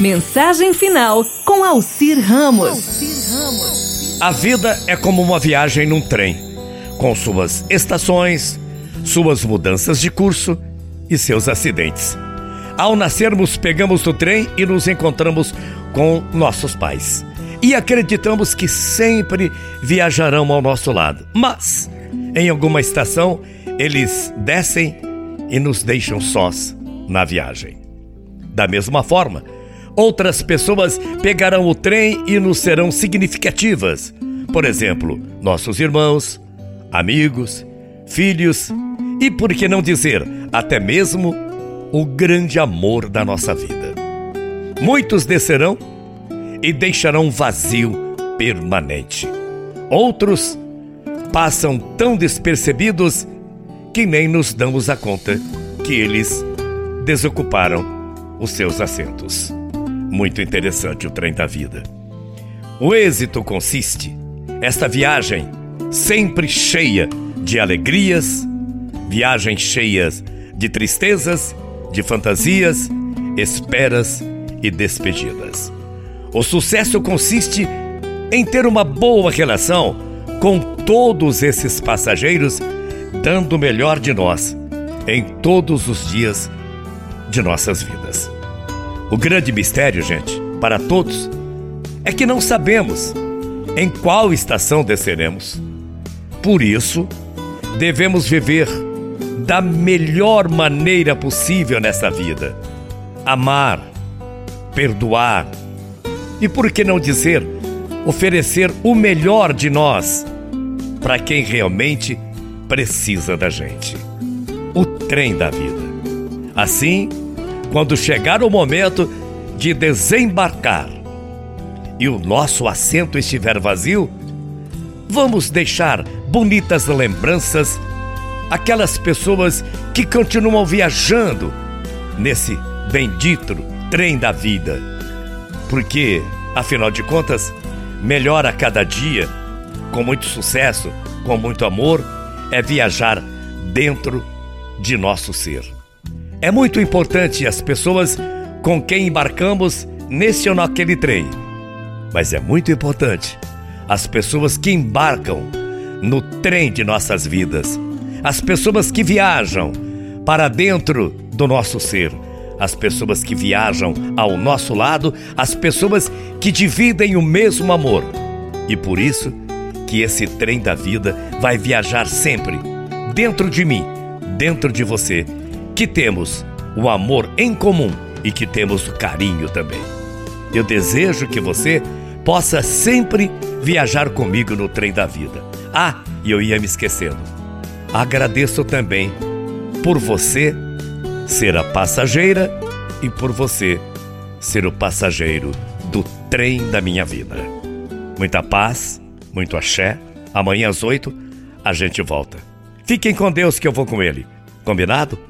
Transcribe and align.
Mensagem 0.00 0.72
final 0.72 1.22
com 1.44 1.62
Alcir 1.62 2.18
Ramos. 2.18 3.02
A 4.18 4.30
vida 4.30 4.82
é 4.86 4.96
como 4.96 5.20
uma 5.20 5.38
viagem 5.38 5.86
num 5.86 6.00
trem, 6.00 6.38
com 6.96 7.14
suas 7.14 7.66
estações, 7.68 8.58
suas 9.04 9.44
mudanças 9.44 10.00
de 10.00 10.10
curso 10.10 10.56
e 11.10 11.18
seus 11.18 11.50
acidentes. 11.50 12.16
Ao 12.78 12.96
nascermos, 12.96 13.58
pegamos 13.58 14.06
o 14.06 14.14
trem 14.14 14.48
e 14.56 14.64
nos 14.64 14.88
encontramos 14.88 15.52
com 15.92 16.22
nossos 16.32 16.74
pais. 16.74 17.22
E 17.60 17.74
acreditamos 17.74 18.54
que 18.54 18.66
sempre 18.66 19.52
viajarão 19.82 20.50
ao 20.50 20.62
nosso 20.62 20.92
lado. 20.92 21.28
Mas, 21.34 21.90
em 22.34 22.48
alguma 22.48 22.80
estação, 22.80 23.42
eles 23.78 24.32
descem 24.38 24.96
e 25.50 25.60
nos 25.60 25.82
deixam 25.82 26.22
sós 26.22 26.74
na 27.06 27.22
viagem. 27.26 27.76
Da 28.54 28.66
mesma 28.66 29.02
forma, 29.02 29.44
outras 29.96 30.42
pessoas 30.42 30.98
pegarão 31.22 31.66
o 31.66 31.74
trem 31.74 32.22
e 32.26 32.38
nos 32.38 32.58
serão 32.58 32.90
significativas. 32.90 34.14
Por 34.52 34.64
exemplo, 34.64 35.20
nossos 35.40 35.78
irmãos, 35.78 36.40
amigos, 36.90 37.64
filhos 38.06 38.70
e, 39.20 39.30
por 39.30 39.54
que 39.54 39.68
não 39.68 39.82
dizer, 39.82 40.26
até 40.52 40.80
mesmo 40.80 41.34
o 41.92 42.04
grande 42.04 42.58
amor 42.58 43.08
da 43.08 43.24
nossa 43.24 43.54
vida. 43.54 43.94
Muitos 44.80 45.24
descerão 45.24 45.76
e 46.62 46.72
deixarão 46.72 47.26
um 47.26 47.30
vazio 47.30 47.92
permanente. 48.38 49.28
Outros 49.90 50.58
passam 51.32 51.78
tão 51.78 52.16
despercebidos 52.16 53.26
que 53.92 54.06
nem 54.06 54.28
nos 54.28 54.54
damos 54.54 54.88
a 54.88 54.96
conta 54.96 55.40
que 55.84 55.94
eles 55.94 56.44
desocuparam 57.04 57.84
os 58.38 58.50
seus 58.50 58.80
assentos. 58.80 59.52
Muito 60.10 60.42
interessante 60.42 61.06
o 61.06 61.10
trem 61.10 61.32
da 61.32 61.46
vida. 61.46 61.82
O 62.80 62.94
êxito 62.94 63.44
consiste, 63.44 64.14
esta 64.60 64.88
viagem 64.88 65.48
sempre 65.90 66.48
cheia 66.48 67.08
de 67.36 67.60
alegrias, 67.60 68.46
viagens 69.08 69.60
cheias 69.60 70.22
de 70.54 70.68
tristezas, 70.68 71.54
de 71.92 72.02
fantasias, 72.02 72.88
esperas 73.36 74.22
e 74.62 74.70
despedidas. 74.70 75.72
O 76.32 76.42
sucesso 76.42 77.00
consiste 77.00 77.66
em 78.32 78.44
ter 78.44 78.66
uma 78.66 78.84
boa 78.84 79.30
relação 79.30 79.96
com 80.40 80.58
todos 80.58 81.42
esses 81.42 81.80
passageiros, 81.80 82.58
dando 83.22 83.54
o 83.54 83.58
melhor 83.58 83.98
de 83.98 84.12
nós 84.12 84.56
em 85.06 85.22
todos 85.22 85.88
os 85.88 86.10
dias 86.10 86.50
de 87.30 87.42
nossas 87.42 87.82
vidas. 87.82 88.30
O 89.10 89.16
grande 89.16 89.50
mistério, 89.50 90.02
gente, 90.02 90.40
para 90.60 90.78
todos, 90.78 91.28
é 92.04 92.12
que 92.12 92.24
não 92.24 92.40
sabemos 92.40 93.12
em 93.76 93.88
qual 93.88 94.32
estação 94.32 94.84
desceremos. 94.84 95.60
Por 96.42 96.62
isso, 96.62 97.08
devemos 97.78 98.28
viver 98.28 98.68
da 99.46 99.60
melhor 99.60 100.48
maneira 100.48 101.16
possível 101.16 101.80
nessa 101.80 102.08
vida. 102.08 102.56
Amar, 103.26 103.80
perdoar 104.74 105.46
e, 106.40 106.48
por 106.48 106.70
que 106.70 106.84
não 106.84 107.00
dizer, 107.00 107.44
oferecer 108.06 108.70
o 108.82 108.94
melhor 108.94 109.52
de 109.52 109.68
nós 109.68 110.24
para 111.00 111.18
quem 111.18 111.42
realmente 111.42 112.18
precisa 112.68 113.36
da 113.36 113.50
gente. 113.50 113.96
O 114.72 114.84
trem 114.84 115.36
da 115.36 115.50
vida. 115.50 115.80
Assim, 116.54 117.08
quando 117.72 117.96
chegar 117.96 118.42
o 118.42 118.50
momento 118.50 119.10
de 119.56 119.72
desembarcar 119.72 120.88
e 121.98 122.08
o 122.08 122.18
nosso 122.18 122.66
assento 122.66 123.18
estiver 123.18 123.58
vazio, 123.60 124.10
vamos 125.08 125.50
deixar 125.50 126.02
bonitas 126.28 126.86
lembranças 126.86 127.78
aquelas 128.50 128.98
pessoas 128.98 129.64
que 129.94 130.04
continuam 130.04 130.64
viajando 130.66 131.52
nesse 132.18 132.58
bendito 132.90 133.56
trem 133.90 134.18
da 134.18 134.32
vida. 134.32 134.80
Porque, 135.68 136.22
afinal 136.54 136.90
de 136.90 137.02
contas, 137.02 137.52
melhor 138.02 138.44
a 138.44 138.52
cada 138.52 138.82
dia, 138.82 139.28
com 139.92 140.02
muito 140.02 140.26
sucesso, 140.26 140.90
com 141.24 141.36
muito 141.36 141.64
amor, 141.64 142.02
é 142.50 142.60
viajar 142.60 143.22
dentro 143.72 144.24
de 144.80 144.96
nosso 144.96 145.32
ser. 145.32 145.79
É 146.40 146.50
muito 146.50 146.80
importante 146.80 147.46
as 147.46 147.60
pessoas 147.60 148.18
com 148.62 148.80
quem 148.80 149.06
embarcamos 149.06 149.86
nesse 150.08 150.48
ou 150.48 150.54
naquele 150.54 150.96
trem. 150.96 151.26
Mas 152.12 152.32
é 152.32 152.40
muito 152.40 152.72
importante 152.72 153.38
as 153.88 154.06
pessoas 154.06 154.56
que 154.56 154.70
embarcam 154.70 155.42
no 156.02 156.22
trem 156.22 156.72
de 156.72 156.82
nossas 156.82 157.26
vidas 157.26 157.78
as 158.22 158.40
pessoas 158.40 158.90
que 158.90 159.02
viajam 159.02 159.72
para 160.24 160.48
dentro 160.48 161.14
do 161.32 161.46
nosso 161.46 161.80
ser, 161.80 162.12
as 162.58 162.74
pessoas 162.74 163.24
que 163.24 163.34
viajam 163.34 163.94
ao 164.16 164.36
nosso 164.36 164.74
lado, 164.74 165.14
as 165.36 165.54
pessoas 165.54 166.10
que 166.40 166.52
dividem 166.52 167.16
o 167.16 167.22
mesmo 167.22 167.72
amor. 167.72 168.04
E 168.68 168.76
por 168.76 168.98
isso 168.98 169.32
que 169.86 170.02
esse 170.02 170.26
trem 170.26 170.60
da 170.60 170.74
vida 170.74 171.16
vai 171.40 171.56
viajar 171.56 172.06
sempre 172.06 172.58
dentro 173.14 173.48
de 173.48 173.64
mim, 173.64 173.84
dentro 174.36 174.70
de 174.70 174.84
você, 174.84 175.24
que 175.80 175.86
temos 175.86 176.44
o 176.76 176.90
amor 176.90 177.26
em 177.38 177.54
comum 177.54 177.90
e 178.22 178.30
que 178.30 178.46
temos 178.46 178.86
o 178.86 178.92
carinho 178.92 179.48
também. 179.48 179.80
Eu 180.52 180.62
desejo 180.62 181.26
que 181.26 181.40
você 181.40 181.82
possa 182.22 182.62
sempre 182.62 183.30
viajar 183.62 184.10
comigo 184.10 184.54
no 184.54 184.68
trem 184.68 184.92
da 184.92 185.06
vida. 185.06 185.42
Ah, 185.72 186.02
e 186.22 186.30
eu 186.30 186.42
ia 186.42 186.58
me 186.58 186.66
esquecendo 186.66 187.16
agradeço 187.92 188.62
também 188.62 189.10
por 189.82 189.98
você 189.98 190.54
ser 191.26 191.56
a 191.56 191.64
passageira 191.64 192.50
e 193.02 193.08
por 193.08 193.32
você 193.32 193.80
ser 194.38 194.66
o 194.66 194.72
passageiro 194.72 195.50
do 195.90 196.04
trem 196.28 196.70
da 196.70 196.82
minha 196.82 197.06
vida. 197.06 197.36
Muita 198.18 198.42
paz, 198.42 199.00
muito 199.32 199.56
axé. 199.56 199.98
Amanhã 200.34 200.68
às 200.68 200.82
oito 200.82 201.10
a 201.64 201.72
gente 201.72 202.02
volta. 202.02 202.38
Fiquem 202.84 203.14
com 203.14 203.32
Deus 203.32 203.58
que 203.58 203.66
eu 203.66 203.72
vou 203.72 203.86
com 203.86 204.02
ele. 204.02 204.26
Combinado? 204.62 205.29